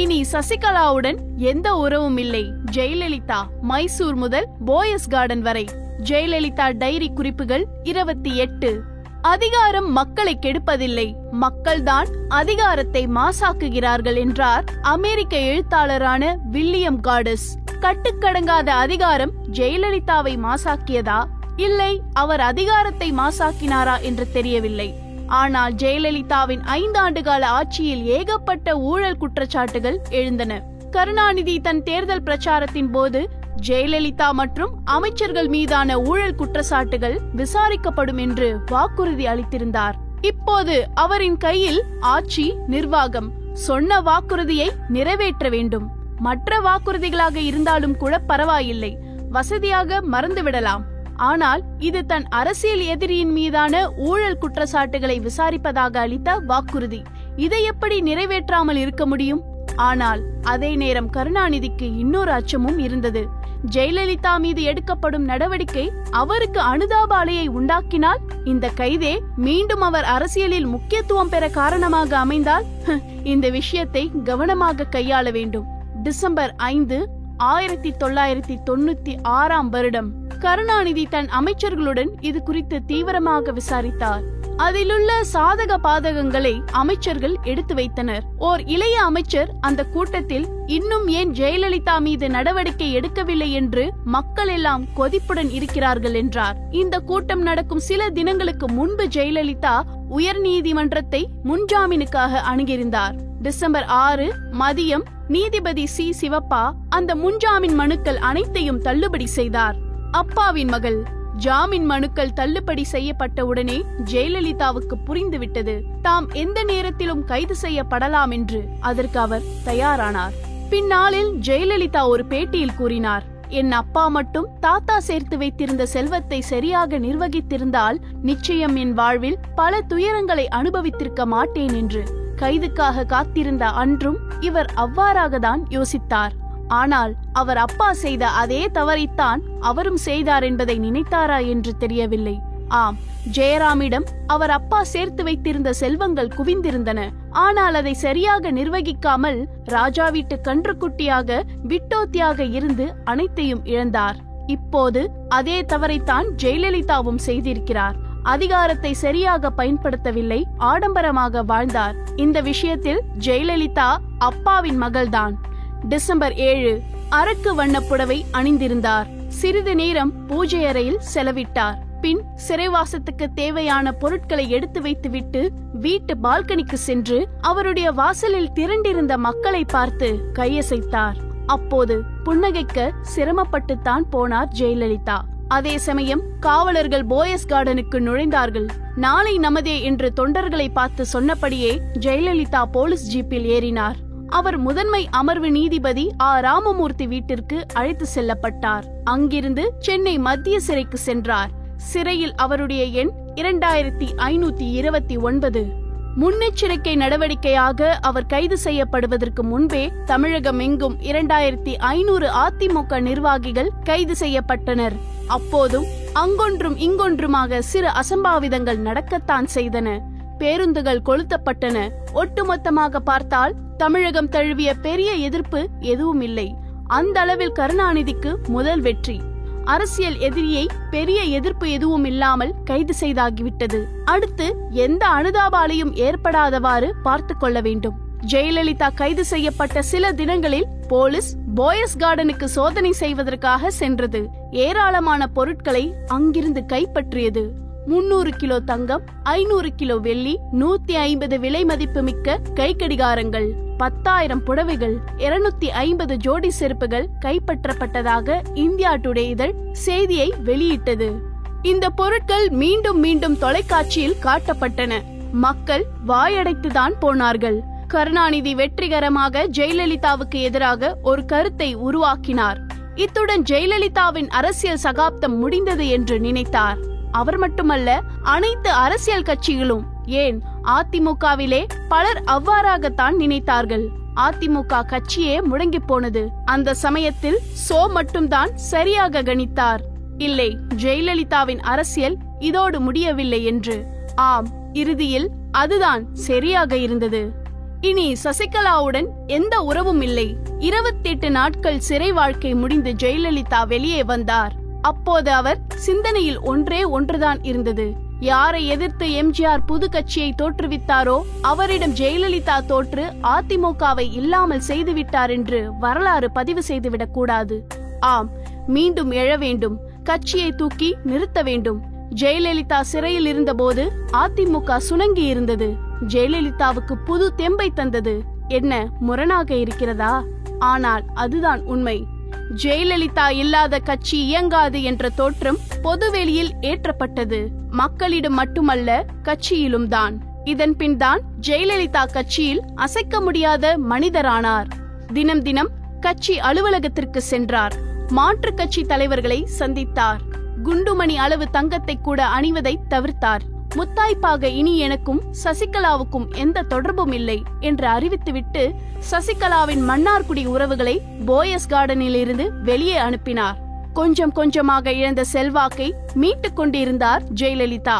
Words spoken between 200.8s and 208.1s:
சென்றார். சிறையில் அவருடைய எண் இரண்டாயிரத்தி ஐநூத்தி இருபத்தி ஒன்பது. முன்னெச்சரிக்கை நடவடிக்கையாக